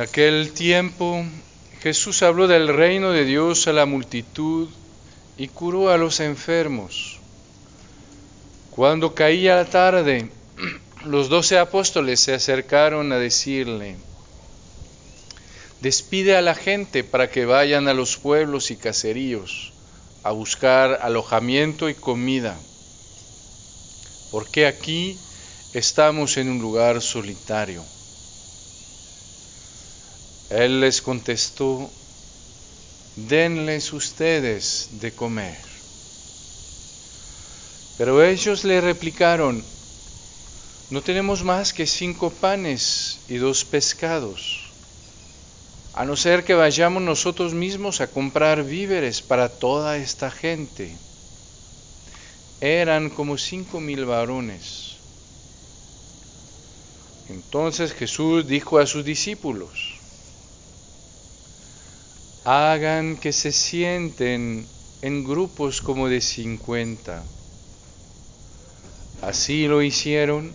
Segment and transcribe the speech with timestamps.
[0.00, 1.26] En aquel tiempo
[1.82, 4.66] Jesús habló del reino de Dios a la multitud
[5.36, 7.18] y curó a los enfermos.
[8.70, 10.30] Cuando caía la tarde,
[11.04, 13.96] los doce apóstoles se acercaron a decirle,
[15.82, 19.74] despide a la gente para que vayan a los pueblos y caseríos
[20.22, 22.58] a buscar alojamiento y comida,
[24.30, 25.18] porque aquí
[25.74, 27.84] estamos en un lugar solitario.
[30.50, 31.88] Él les contestó,
[33.14, 35.56] denles ustedes de comer.
[37.96, 39.62] Pero ellos le replicaron,
[40.90, 44.72] no tenemos más que cinco panes y dos pescados,
[45.94, 50.96] a no ser que vayamos nosotros mismos a comprar víveres para toda esta gente.
[52.60, 54.96] Eran como cinco mil varones.
[57.28, 59.99] Entonces Jesús dijo a sus discípulos,
[62.44, 64.66] hagan que se sienten
[65.02, 67.22] en grupos como de cincuenta.
[69.22, 70.54] Así lo hicieron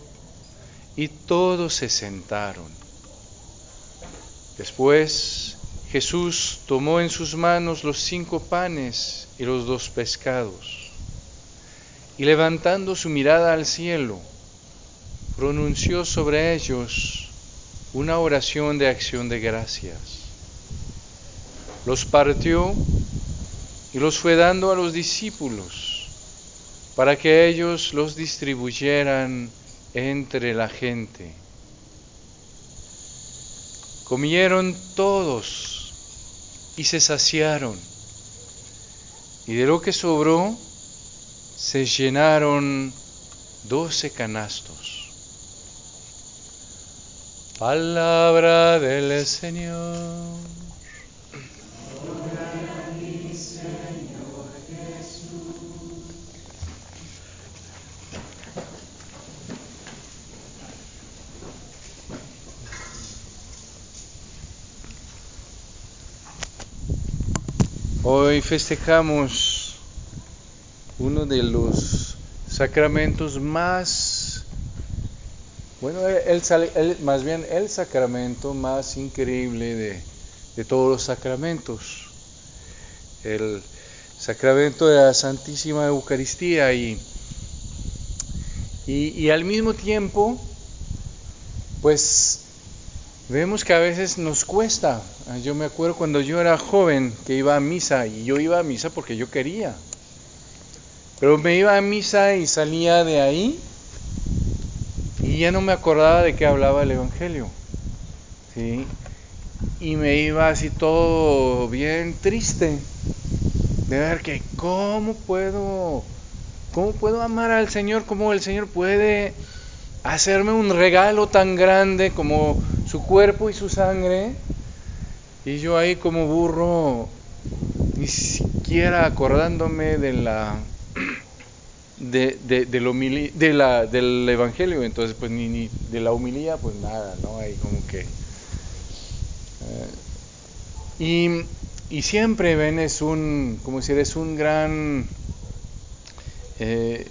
[0.96, 2.70] y todos se sentaron.
[4.58, 5.56] Después
[5.90, 10.86] Jesús tomó en sus manos los cinco panes y los dos pescados
[12.18, 14.18] y levantando su mirada al cielo,
[15.36, 17.28] pronunció sobre ellos
[17.92, 20.25] una oración de acción de gracias
[21.86, 22.74] los partió
[23.94, 25.96] y los fue dando a los discípulos
[26.96, 29.48] para que ellos los distribuyeran
[29.94, 31.32] entre la gente.
[34.04, 37.78] Comieron todos y se saciaron,
[39.46, 40.54] y de lo que sobró
[41.56, 42.92] se llenaron
[43.64, 45.10] doce canastos.
[47.58, 50.65] Palabra del Señor.
[68.08, 69.74] Hoy festejamos
[71.00, 72.14] uno de los
[72.48, 74.44] sacramentos más,
[75.80, 80.00] bueno, el, más bien el sacramento más increíble de,
[80.54, 82.06] de todos los sacramentos,
[83.24, 83.60] el
[84.20, 86.96] sacramento de la Santísima Eucaristía y,
[88.86, 90.40] y al mismo tiempo,
[91.82, 92.45] pues
[93.28, 95.02] Vemos que a veces nos cuesta.
[95.42, 98.62] Yo me acuerdo cuando yo era joven que iba a misa y yo iba a
[98.62, 99.74] misa porque yo quería.
[101.18, 103.58] Pero me iba a misa y salía de ahí
[105.22, 107.48] y ya no me acordaba de qué hablaba el Evangelio.
[108.54, 108.86] ¿sí?
[109.80, 112.78] Y me iba así todo bien triste
[113.88, 116.04] de ver que cómo puedo,
[116.72, 119.34] cómo puedo amar al Señor, cómo el Señor puede
[120.04, 124.36] hacerme un regalo tan grande como su cuerpo y su sangre,
[125.44, 127.08] y yo ahí como burro,
[127.96, 130.56] ni siquiera acordándome de la
[131.98, 137.38] de, de, de, del evangelio, entonces pues ni, ni, de la humilía, pues nada, ¿no?
[137.38, 138.00] Ahí como que...
[139.60, 139.90] Eh,
[140.98, 145.06] y, y, siempre ven es un, como decir, es un gran...
[146.58, 147.06] Eh,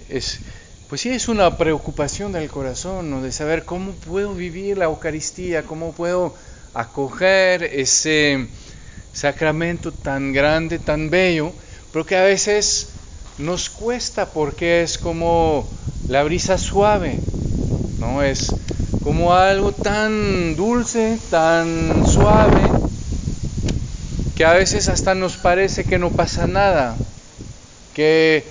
[0.88, 3.20] pues sí es una preocupación del corazón, ¿no?
[3.20, 6.34] de saber cómo puedo vivir la Eucaristía, cómo puedo
[6.74, 8.48] acoger ese
[9.12, 11.52] sacramento tan grande, tan bello,
[11.92, 12.90] pero que a veces
[13.38, 15.66] nos cuesta porque es como
[16.08, 17.18] la brisa suave,
[17.98, 18.22] ¿no?
[18.22, 18.54] Es
[19.02, 22.70] como algo tan dulce, tan suave,
[24.36, 26.96] que a veces hasta nos parece que no pasa nada,
[27.94, 28.44] que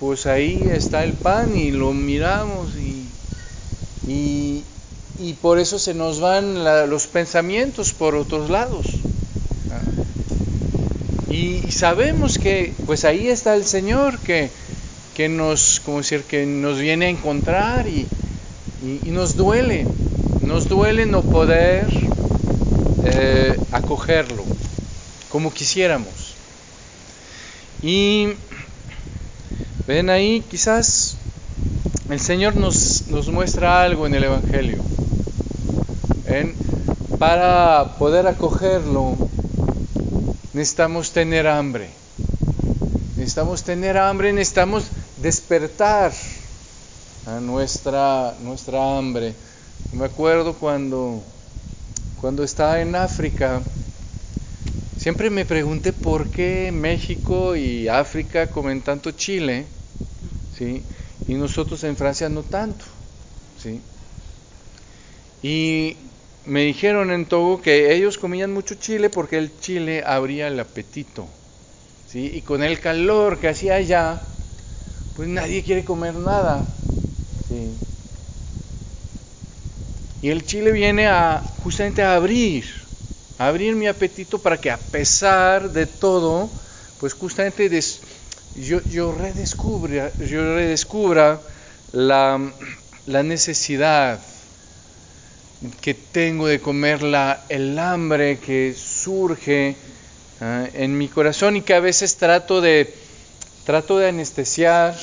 [0.00, 4.64] pues ahí está el pan y lo miramos y,
[5.18, 8.86] y, por eso se nos van los pensamientos por otros lados.
[11.30, 14.50] Y, sabemos que pues ahí está el Señor que,
[15.14, 18.06] que nos, como decir, que nos viene a encontrar y,
[19.04, 19.86] y, nos duele,
[20.40, 21.86] nos duele no poder
[23.04, 24.42] eh, acogerlo
[25.28, 26.34] como quisiéramos.
[27.82, 28.28] Y
[29.86, 31.16] ven ahí, quizás
[32.08, 34.82] el Señor nos, nos muestra algo en el Evangelio.
[37.18, 39.16] Para poder acogerlo,
[40.52, 41.90] necesitamos tener hambre.
[43.16, 44.84] Necesitamos tener hambre, necesitamos
[45.20, 46.12] despertar
[47.26, 49.34] a nuestra, nuestra hambre.
[49.92, 51.22] Me acuerdo cuando,
[52.20, 53.60] cuando estaba en África,
[55.00, 59.66] siempre me pregunté por qué México y África comen tanto chile,
[60.52, 60.84] ¿sí?
[61.26, 62.84] y nosotros en Francia no tanto.
[63.56, 63.80] ¿sí?
[65.42, 65.96] Y
[66.44, 71.26] me dijeron en Togo que ellos comían mucho chile porque el chile abría el apetito.
[72.06, 72.30] ¿sí?
[72.34, 74.22] Y con el calor que hacía allá,
[75.16, 76.68] pues nadie quiere comer nada.
[77.48, 77.70] ¿sí?
[80.20, 82.79] Y el chile viene a justamente a abrir,
[83.40, 86.50] abrir mi apetito para que a pesar de todo,
[86.98, 87.70] pues justamente
[88.54, 91.40] yo, yo, redescubra, yo redescubra
[91.92, 92.52] la,
[93.06, 94.20] la necesidad
[95.80, 99.74] que tengo de comer, la, el hambre que surge
[100.42, 102.94] ah, en mi corazón y que a veces trato de,
[103.64, 104.94] trato de anestesiar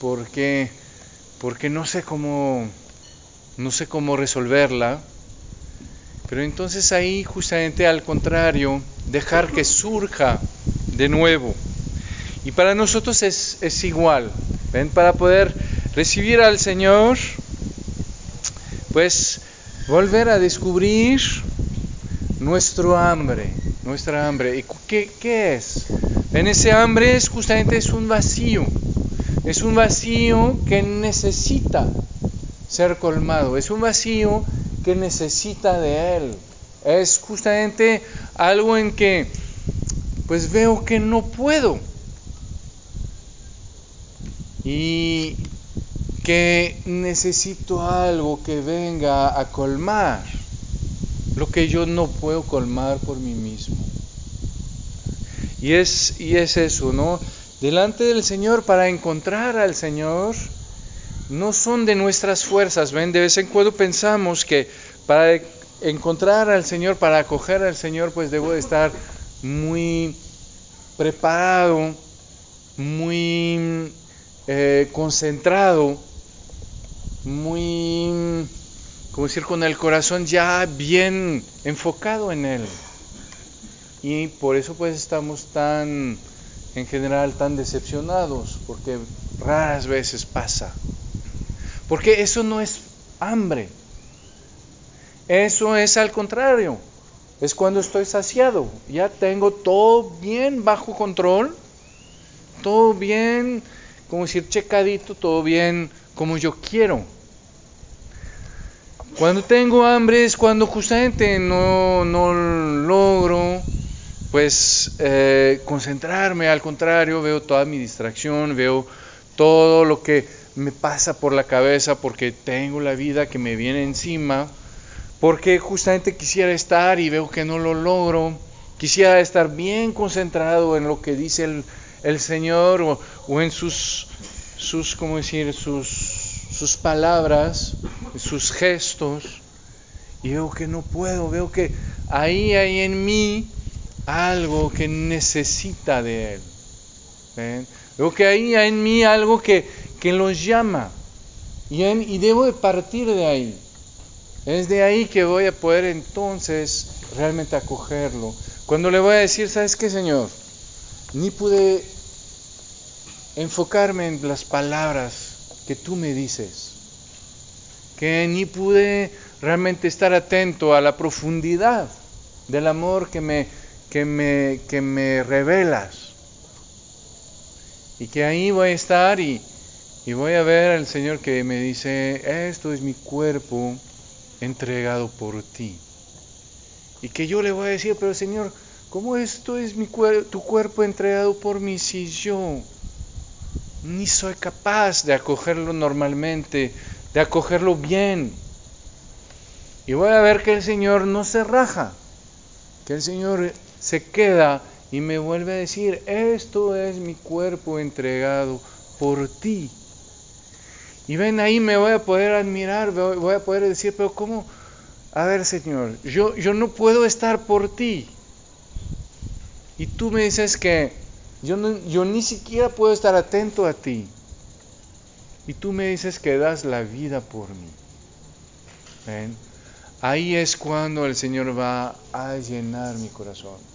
[0.00, 0.70] porque,
[1.42, 2.66] porque no sé cómo,
[3.58, 5.02] no sé cómo resolverla.
[6.34, 10.40] Pero entonces ahí justamente al contrario, dejar que surja
[10.96, 11.54] de nuevo.
[12.44, 14.32] Y para nosotros es, es igual.
[14.72, 14.88] ¿Ven?
[14.88, 15.54] Para poder
[15.94, 17.18] recibir al Señor,
[18.92, 19.42] pues
[19.86, 21.20] volver a descubrir
[22.40, 23.52] nuestro hambre,
[23.84, 24.58] nuestra hambre.
[24.58, 25.86] ¿Y qué, qué, es?
[26.32, 28.66] En ese hambre es justamente es un vacío,
[29.44, 31.86] es un vacío que necesita
[32.68, 34.44] ser colmado, es un vacío
[34.84, 36.34] que necesita de Él.
[36.84, 38.02] Es justamente
[38.34, 39.26] algo en que
[40.26, 41.78] pues veo que no puedo.
[44.64, 45.36] Y
[46.22, 50.24] que necesito algo que venga a colmar
[51.36, 53.76] lo que yo no puedo colmar por mí mismo.
[55.60, 57.18] Y es, y es eso, ¿no?
[57.60, 60.36] Delante del Señor, para encontrar al Señor,
[61.34, 63.12] no son de nuestras fuerzas, ¿ven?
[63.12, 64.68] De vez en cuando pensamos que
[65.06, 65.40] para
[65.80, 68.90] encontrar al Señor, para acoger al Señor, pues debo de estar
[69.42, 70.16] muy
[70.96, 71.94] preparado,
[72.76, 73.92] muy
[74.46, 75.98] eh, concentrado
[77.24, 78.46] muy,
[79.12, 82.64] como decir, con el corazón ya bien enfocado en Él.
[84.02, 86.18] Y por eso pues estamos tan,
[86.74, 88.98] en general, tan decepcionados, porque
[89.40, 90.74] raras veces pasa.
[91.88, 92.80] Porque eso no es
[93.20, 93.68] hambre.
[95.28, 96.78] Eso es al contrario.
[97.40, 98.70] Es cuando estoy saciado.
[98.88, 101.56] Ya tengo todo bien bajo control.
[102.62, 103.62] Todo bien,
[104.08, 107.04] como decir, checadito, todo bien como yo quiero.
[109.18, 113.62] Cuando tengo hambre es cuando justamente no, no logro
[114.34, 118.84] pues eh, concentrarme, al contrario, veo toda mi distracción, veo
[119.36, 120.26] todo lo que
[120.56, 124.46] me pasa por la cabeza porque tengo la vida que me viene encima,
[125.20, 128.38] porque justamente quisiera estar y veo que no lo logro,
[128.78, 131.64] quisiera estar bien concentrado en lo que dice el,
[132.02, 134.06] el Señor o, o en sus,
[134.56, 136.24] sus, ¿cómo decir?, sus
[136.54, 137.74] sus palabras,
[138.16, 139.24] sus gestos,
[140.22, 141.72] y veo que no puedo, veo que
[142.08, 143.48] ahí hay en mí
[144.06, 146.40] algo que necesita de Él.
[147.98, 149.68] Veo que hay en mí algo que,
[150.00, 150.90] que los llama
[151.70, 153.58] y, y debo de partir de ahí.
[154.46, 156.86] Es de ahí que voy a poder entonces
[157.16, 158.34] realmente acogerlo.
[158.66, 160.28] Cuando le voy a decir, ¿sabes qué, Señor?
[161.14, 161.82] Ni pude
[163.36, 165.34] enfocarme en las palabras
[165.66, 166.72] que tú me dices,
[167.98, 169.10] que ni pude
[169.40, 171.88] realmente estar atento a la profundidad
[172.48, 173.46] del amor que me,
[173.90, 176.03] que me, que me revelas.
[177.98, 179.40] Y que ahí voy a estar y,
[180.06, 183.76] y voy a ver al Señor que me dice, esto es mi cuerpo
[184.40, 185.76] entregado por ti.
[187.02, 188.52] Y que yo le voy a decir, pero Señor,
[188.90, 189.86] ¿cómo esto es mi
[190.30, 192.60] tu cuerpo entregado por mí si yo
[193.84, 196.72] ni soy capaz de acogerlo normalmente,
[197.12, 198.32] de acogerlo bien.
[199.86, 201.92] Y voy a ver que el Señor no se raja,
[202.86, 208.60] que el Señor se queda y me vuelve a decir, esto es mi cuerpo entregado
[208.98, 209.70] por ti.
[211.06, 214.46] Y ven ahí me voy a poder admirar, voy a poder decir, pero ¿cómo?
[215.12, 218.08] A ver, Señor, yo, yo no puedo estar por ti.
[219.78, 220.92] Y tú me dices que
[221.42, 221.56] yo,
[221.88, 224.06] yo ni siquiera puedo estar atento a ti.
[225.46, 227.68] Y tú me dices que das la vida por mí.
[229.06, 229.36] ¿Ven?
[230.00, 233.73] Ahí es cuando el Señor va a llenar mi corazón.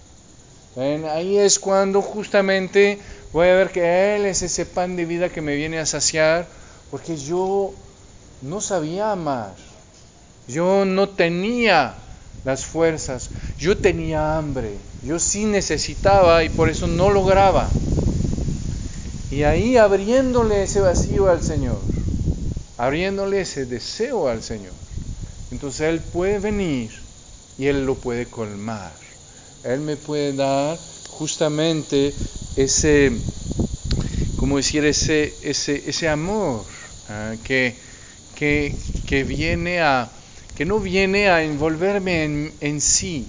[0.76, 3.00] Ahí es cuando justamente
[3.32, 6.46] voy a ver que Él es ese pan de vida que me viene a saciar,
[6.90, 7.72] porque yo
[8.42, 9.54] no sabía amar.
[10.46, 11.94] Yo no tenía
[12.44, 17.68] las fuerzas, yo tenía hambre, yo sí necesitaba y por eso no lograba.
[19.30, 21.78] Y ahí abriéndole ese vacío al Señor,
[22.78, 24.72] abriéndole ese deseo al Señor,
[25.52, 26.90] entonces Él puede venir
[27.58, 29.09] y Él lo puede colmar.
[29.62, 30.78] Él me puede dar
[31.10, 32.14] justamente
[32.56, 33.12] ese,
[34.36, 36.64] como decir, ese, ese, ese amor
[37.08, 37.76] ah, que,
[38.34, 38.74] que,
[39.04, 40.10] que viene a,
[40.54, 42.24] que no viene a envolverme
[42.60, 43.28] en, sí,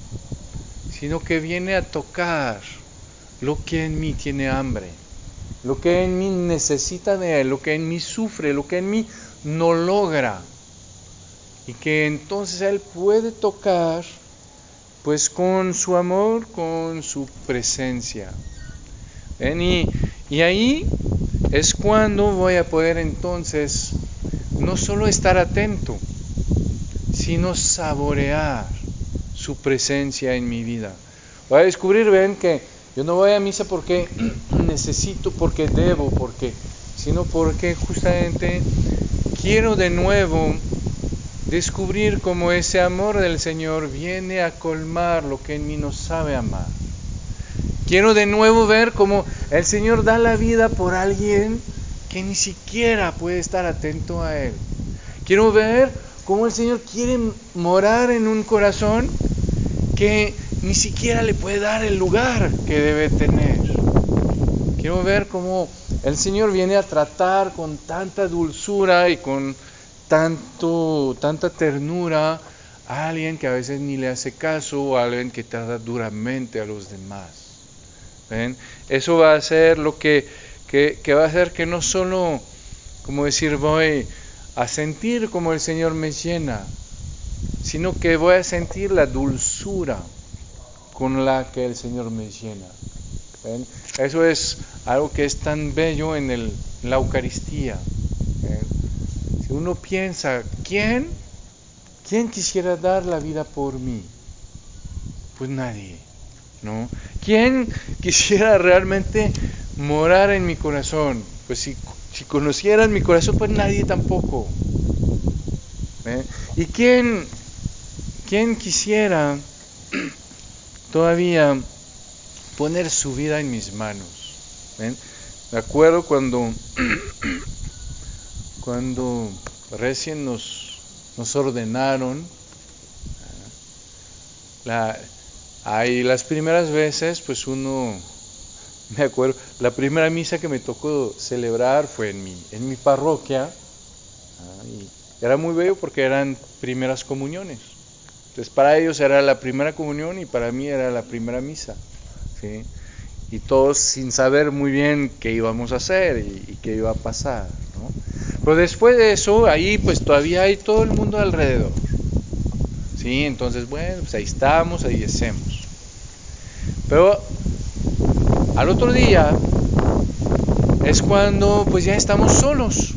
[0.90, 2.62] sino que viene a tocar
[3.42, 4.94] lo que en mí tiene hambre,
[5.64, 8.90] lo que en mí necesita de Él, lo que en mí sufre, lo que en
[8.90, 9.08] mí
[9.44, 10.44] no logra.
[11.68, 14.04] Y que entonces Él puede tocar
[15.04, 18.32] pues con su amor, con su presencia.
[19.40, 19.90] Y,
[20.30, 20.86] y ahí
[21.52, 23.94] es cuando voy a poder entonces
[24.60, 25.98] no solo estar atento,
[27.12, 28.70] sino saborear
[29.34, 30.96] su presencia en mi vida.
[31.50, 32.62] Voy a descubrir, ven, que
[32.96, 34.08] yo no voy a misa porque
[34.52, 36.54] necesito, porque debo, porque,
[36.96, 38.62] sino porque justamente
[39.42, 40.56] quiero de nuevo
[41.52, 46.38] descubrir cómo ese amor del Señor viene a colmar lo que en mí no sabe
[46.38, 46.66] amar.
[47.86, 51.62] Quiero de nuevo ver cómo el Señor da la vida por alguien
[52.10, 54.54] que ni siquiera puede estar atento a Él.
[55.26, 55.92] Quiero ver
[56.24, 57.20] cómo el Señor quiere
[57.54, 59.10] morar en un corazón
[59.98, 63.60] que ni siquiera le puede dar el lugar que debe tener.
[64.80, 65.68] Quiero ver cómo
[66.04, 69.54] el Señor viene a tratar con tanta dulzura y con
[70.12, 72.42] tanto, tanta ternura
[72.86, 76.60] a alguien que a veces ni le hace caso o a alguien que trata duramente
[76.60, 77.30] a los demás.
[78.30, 78.58] ¿Ven?
[78.90, 80.28] Eso va a ser lo que,
[80.68, 82.42] que, va a hacer que no solo,
[83.04, 84.06] como decir, voy
[84.58, 86.60] a sentir como el Señor me llena,
[87.64, 89.98] sino que voy a sentir la dulzura
[90.92, 92.68] con la que el Señor me llena.
[93.98, 96.54] Eso es algo que es tan bello en, el,
[96.84, 97.80] la Eucaristía.
[99.52, 101.10] Uno piensa, ¿quién?
[102.08, 104.02] ¿Quién quisiera dar la vida por mí?
[105.38, 105.98] Pues nadie,
[106.64, 106.90] ¿no?
[107.24, 107.70] ¿Quién
[108.02, 109.32] quisiera realmente
[109.78, 111.24] morar en mi corazón?
[111.48, 111.76] Pues si
[112.14, 114.48] si conocieran mi corazón, pues nadie tampoco.
[116.06, 116.24] ¿Eh?
[116.58, 117.26] ¿Y quién,
[118.28, 119.38] quién quisiera
[120.92, 121.58] todavía
[122.58, 124.08] poner su vida en mis manos?
[124.80, 124.94] ¿Eh?
[125.52, 126.54] Me acuerdo cuando,
[128.64, 129.30] cuando
[129.78, 130.80] recién nos,
[131.36, 132.26] ordenaron, ¿eh?
[134.66, 134.98] la,
[136.04, 137.96] las primeras veces, pues uno
[138.98, 143.44] me acuerdo, la primera misa que me tocó celebrar fue en mi, parroquia.
[143.44, 147.60] Ah, y era muy bello porque eran primeras comuniones.
[148.30, 151.76] Entonces para ellos era la primera comunión y para mí era la primera misa.
[152.40, 152.64] ¿sí?
[153.32, 157.48] Y todos sin saber muy bien qué íbamos a hacer y, qué iba a pasar.
[157.76, 157.90] ¿no?
[158.44, 161.72] Pero después de eso, ahí pues todavía hay todo el mundo alrededor.
[162.98, 163.26] ¿sí?
[163.26, 165.68] Entonces, bueno, pues ahí estamos, ahí hacemos.
[166.90, 167.20] Pero
[168.56, 169.32] al otro día
[170.84, 172.94] es cuando pues ya estamos solos.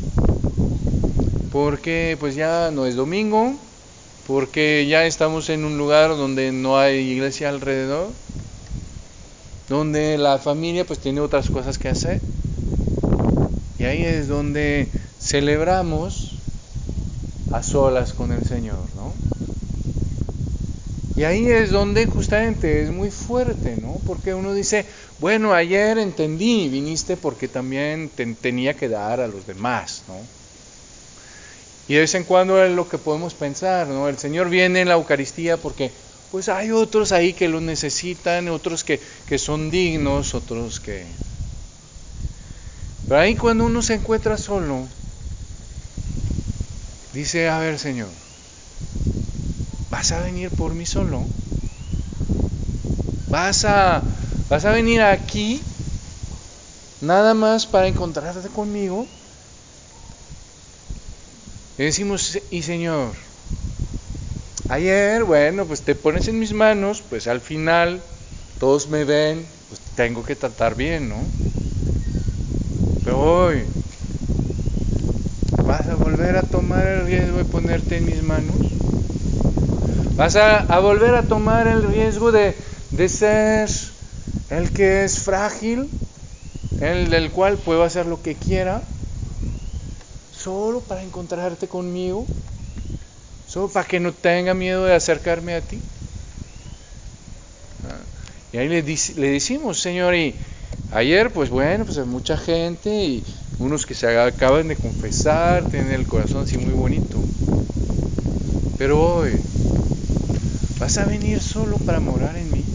[1.51, 3.55] Porque pues ya no es domingo,
[4.27, 8.09] porque ya estamos en un lugar donde no hay iglesia alrededor,
[9.69, 12.19] donde la familia pues tiene otras cosas que hacer.
[13.79, 14.89] Y ahí es donde
[15.25, 16.33] celebramos
[17.51, 19.13] a solas con el Señor, ¿no?
[21.15, 23.97] Y ahí es donde justamente es muy fuerte, ¿no?
[24.05, 24.85] Porque uno dice,
[25.19, 30.15] bueno, ayer entendí, viniste porque también tenía que dar a los demás, ¿no?
[31.87, 34.09] Y de vez en cuando es lo que podemos pensar, ¿no?
[34.09, 35.89] El Señor viene en la Eucaristía porque
[36.31, 41.05] pues hay otros ahí que lo necesitan, otros que, que son dignos, otros que...
[43.07, 44.87] Pero ahí cuando uno se encuentra solo,
[47.15, 48.09] dice, a ver Señor,
[49.89, 51.21] ¿vas a venir por mí solo?
[53.31, 54.03] ¿Vas a,
[54.49, 55.61] vas a venir aquí
[57.01, 59.05] nada más para encontrarte conmigo.
[61.77, 63.13] Y decimos, y Señor,
[64.69, 68.03] ayer, bueno, pues te pones en mis manos, pues al final
[68.59, 71.21] todos me ven, pues tengo que tratar bien, ¿no?
[73.03, 73.84] Pero hoy, ¿vas a
[76.15, 78.55] volver a tomar el riesgo de ponerte en mis manos?
[80.15, 82.55] ¿Vas a, volver a tomar el riesgo de,
[82.91, 83.69] de ser
[84.49, 85.89] el que es frágil,
[86.79, 88.81] el del cual puedo hacer lo que quiera,
[90.31, 92.25] solo para encontrarte conmigo,
[93.45, 95.81] solo para que no tenga miedo de acercarme a ti.
[97.89, 97.99] Ah,
[98.53, 100.33] y ahí le, le decimos, Señor, y
[100.93, 103.23] ayer, pues bueno, pues hay mucha gente y
[103.59, 107.17] unos que se acaban de confesar, tienen el corazón así muy bonito.
[108.77, 109.39] Pero hoy,
[110.79, 112.65] ¿vas a venir solo para morar en mí?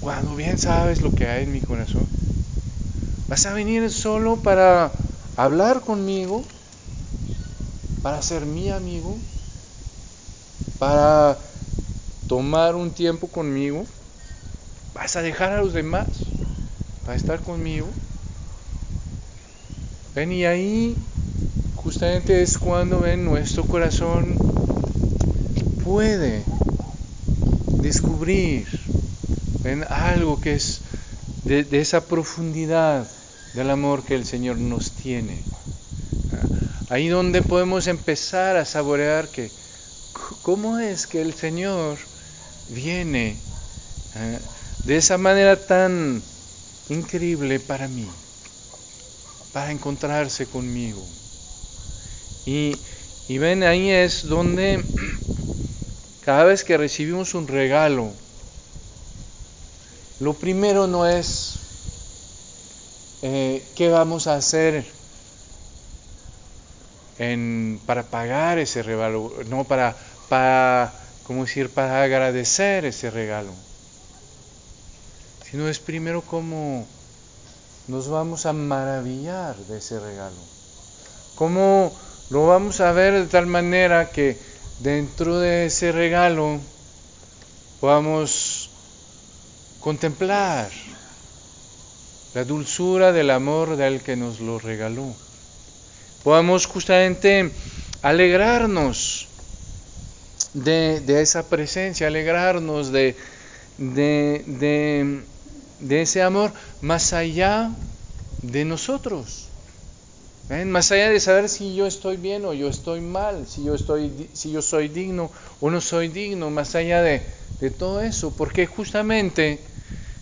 [0.00, 2.06] Cuando bien sabes lo que hay en mi corazón.
[3.28, 4.92] ¿Vas a venir solo para
[5.36, 6.42] hablar conmigo?
[8.02, 9.18] ¿Para ser mi amigo?
[10.78, 11.38] ¿Para
[12.26, 13.84] tomar un tiempo conmigo?
[14.94, 16.06] ¿Vas a dejar a los demás
[17.04, 17.88] para estar conmigo?
[20.14, 20.96] Ven y ahí
[21.76, 24.36] justamente es cuando ven nuestro corazón
[25.84, 26.42] puede
[27.80, 28.66] descubrir
[29.88, 30.80] algo que es
[31.44, 33.06] de, esa profundidad
[33.54, 35.42] del amor que el Señor nos tiene.
[36.88, 39.50] Ahí donde podemos empezar a saborear que
[40.42, 41.98] cómo es que el Señor
[42.70, 43.36] viene
[44.16, 44.38] ¿eh?
[44.84, 46.20] de esa manera tan
[46.88, 48.08] increíble para mí,
[49.52, 51.02] para encontrarse conmigo.
[52.46, 52.76] Y,
[53.28, 54.84] y ven, ahí es donde
[56.24, 58.12] cada vez que recibimos un regalo,
[60.20, 61.56] lo primero no es
[63.22, 64.84] eh, qué vamos a hacer
[67.86, 69.94] para pagar ese regalo, no para,
[70.30, 70.90] para,
[71.26, 73.52] ¿cómo decir?, para agradecer ese regalo,
[75.50, 76.86] sino es primero cómo
[77.90, 80.40] nos vamos a maravillar de ese regalo,
[81.34, 81.92] cómo
[82.30, 84.38] lo vamos a ver de tal manera que
[84.78, 86.60] dentro de ese regalo
[87.80, 88.70] podamos
[89.80, 90.70] contemplar
[92.34, 95.12] la dulzura del amor del que nos lo regaló.
[96.22, 97.50] Podamos justamente
[98.02, 99.26] alegrarnos
[100.54, 103.16] de, esa presencia, alegrarnos de,
[105.88, 107.70] ese amor más allá
[108.42, 109.46] de nosotros.
[110.48, 114.10] Más allá de saber si yo estoy bien o yo estoy mal, si yo, estoy,
[114.32, 117.22] si yo soy digno o no soy digno, más allá de,
[117.60, 119.60] de todo eso, porque justamente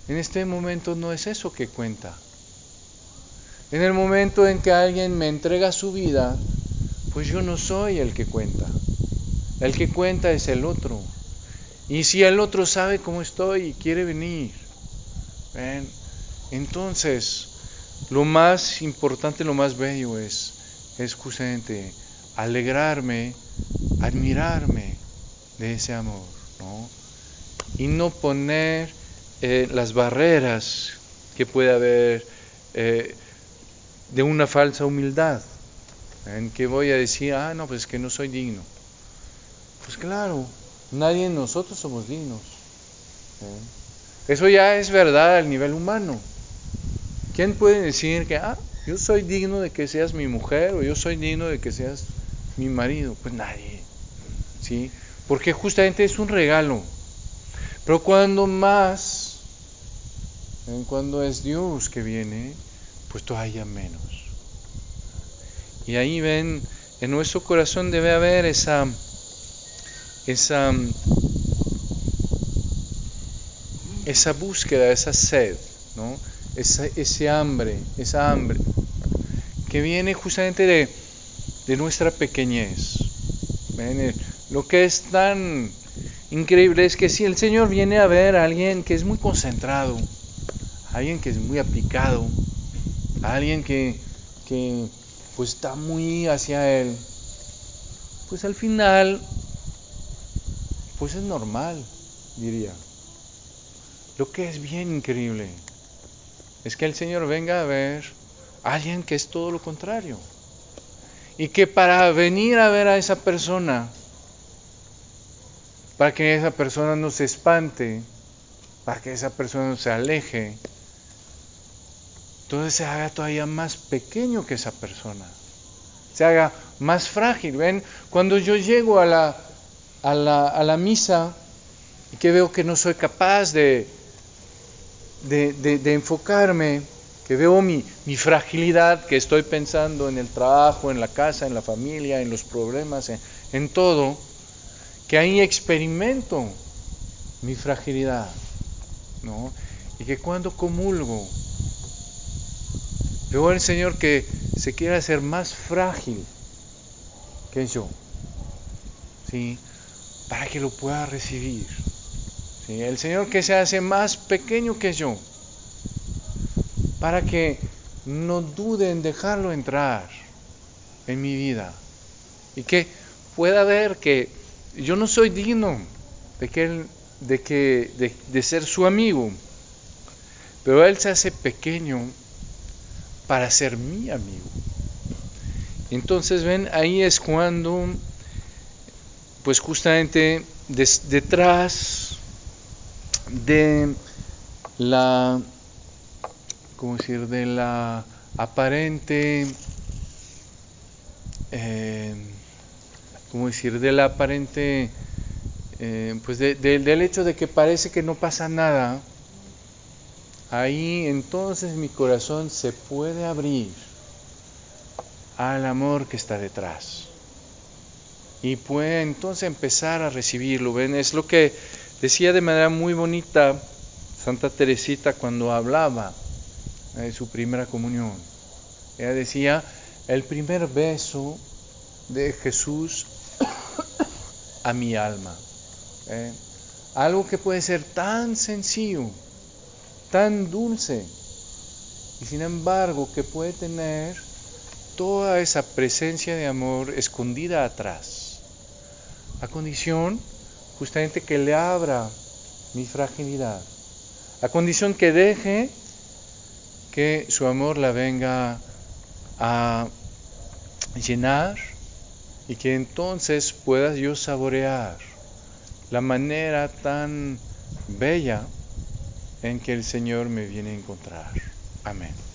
[0.07, 2.15] en este momento no es eso que cuenta.
[3.73, 6.37] En el momento en que alguien me entrega su vida,
[7.15, 8.71] pues yo no soy el que cuenta.
[9.61, 11.01] El que cuenta es el otro.
[11.89, 14.68] Y si el otro sabe cómo estoy y quiere venir,
[16.51, 17.49] entonces
[18.11, 20.55] lo más importante, lo más bello es,
[20.99, 21.95] es justamente
[22.37, 23.35] alegrarme,
[24.01, 24.97] admirarme
[25.59, 26.27] de ese amor,
[26.61, 26.89] ¿no?
[27.77, 28.95] Y no poner
[29.41, 30.93] eh, las barreras
[31.37, 32.27] que puede haber
[32.75, 33.17] eh,
[34.09, 35.43] de una falsa humildad,
[36.27, 38.63] en que voy a decir, ah, no, pues que no soy digno.
[39.85, 40.47] Pues claro,
[40.91, 42.41] nadie de nosotros somos dignos.
[43.43, 43.78] ¿eh?
[44.29, 46.21] Eso ya es verdad al nivel humano.
[47.35, 50.95] ¿Quién puede decir que, ah, yo soy digno de que seas mi mujer o yo
[50.95, 52.05] soy digno de que seas
[52.57, 53.17] mi marido?
[53.23, 53.83] Pues nadie.
[54.61, 54.91] ¿Sí?
[55.27, 56.83] Porque justamente es un regalo.
[57.85, 59.39] Pero cuando más
[60.87, 62.53] cuando es Dios que viene,
[63.11, 64.03] pues todavía menos.
[65.87, 66.63] Y ahí ven,
[67.01, 68.87] en nuestro corazón debe haber esa,
[70.27, 70.75] esa,
[74.09, 75.57] esa búsqueda, esa sed,
[75.95, 76.19] ¿no?
[76.57, 78.59] ese hambre, esa hambre,
[79.69, 80.89] que viene justamente de,
[81.67, 82.97] de nuestra pequeñez.
[84.51, 85.71] Lo que es tan
[86.31, 89.97] increíble es que si el Señor viene a ver a alguien que es muy concentrado,
[90.93, 92.27] alguien que es muy aplicado,
[93.23, 94.01] alguien que,
[94.49, 94.87] que
[95.37, 96.97] pues está muy hacia él,
[98.31, 99.21] pues al final,
[100.99, 101.85] pues es normal,
[102.37, 102.73] diría.
[104.19, 105.49] Lo que es bien increíble
[106.65, 108.05] es que el Señor venga a ver
[108.65, 110.19] a alguien que es todo lo contrario.
[111.39, 113.89] Y que para venir a ver a esa persona,
[115.97, 118.03] para que esa persona no se espante,
[118.85, 120.59] para que esa persona no se aleje,
[122.43, 125.27] entonces se haga todavía más pequeño que esa persona,
[126.13, 126.51] se haga
[126.81, 127.57] más frágil.
[127.57, 127.85] ¿Ven?
[128.11, 129.37] Cuando yo llego a la,
[130.03, 131.37] a la, a la misa
[132.13, 133.53] y que veo que no soy capaz
[135.23, 136.83] de, enfocarme,
[137.27, 137.83] que veo mi,
[138.17, 142.45] fragilidad, que estoy pensando en el trabajo, en la casa, en la familia, en los
[142.45, 143.21] problemas, en,
[143.53, 144.17] en todo,
[145.09, 146.45] que ahí experimento
[147.43, 148.29] mi fragilidad,
[149.23, 149.53] ¿no?
[149.99, 151.27] Y que cuando comulgo,
[153.31, 154.27] veo al Señor que
[154.57, 156.25] se quiere hacer más frágil
[157.53, 157.89] que yo,
[159.31, 159.59] ¿sí?
[160.29, 161.67] Para que lo pueda recibir.
[162.69, 165.17] El Señor que se hace más pequeño que yo,
[167.01, 167.59] para que
[168.05, 170.09] no dude en dejarlo entrar
[171.07, 171.73] en mi vida
[172.57, 172.87] y que
[173.37, 174.29] pueda ver que
[174.77, 175.81] yo no soy digno
[176.41, 176.87] de que Él
[177.21, 177.91] de, que,
[178.31, 179.31] de, ser su amigo,
[180.65, 182.01] pero Él se hace pequeño
[183.27, 184.47] para ser mi amigo.
[185.91, 187.87] Entonces, ven, ahí es cuando,
[189.43, 191.98] pues justamente detrás
[193.31, 193.95] de
[194.79, 195.41] la,
[196.77, 198.05] ¿cómo decir?, de la
[198.37, 199.47] aparente,
[201.53, 202.15] eh,
[203.31, 204.91] ¿cómo decir?, de la aparente
[205.81, 209.01] eh, pues de, de, del hecho de que parece que no pasa nada,
[210.51, 213.69] ahí entonces mi corazón se puede abrir
[215.37, 217.05] al amor que está detrás.
[218.43, 220.73] Y puede entonces empezar a recibirlo.
[220.73, 220.95] ¿Ven?
[220.95, 221.53] Es lo que
[222.01, 223.61] decía de manera muy bonita
[224.25, 226.13] Santa Teresita cuando hablaba
[226.95, 228.13] de su primera comunión.
[228.99, 229.63] Ella decía,
[230.09, 231.39] el primer beso
[232.09, 233.07] de Jesús
[234.65, 235.37] a mi alma.
[236.09, 236.33] ¿eh?
[236.99, 239.09] algo que puede ser tan sencillo,
[240.11, 241.07] tan dulce,
[242.21, 244.17] y sin embargo que puede tener
[244.97, 248.41] toda esa presencia de amor escondida atrás,
[249.41, 250.19] a condición
[250.79, 252.11] justamente que le abra
[252.75, 253.63] mi fragilidad,
[254.41, 255.71] a condición que deje
[256.93, 258.59] que su amor la venga
[259.39, 259.89] a
[260.95, 261.57] llenar
[262.49, 264.99] y que entonces pueda yo saborear
[265.91, 267.39] la manera tan
[267.87, 268.43] bella
[269.43, 271.33] en que el Señor me viene a encontrar.
[271.85, 272.28] Amén.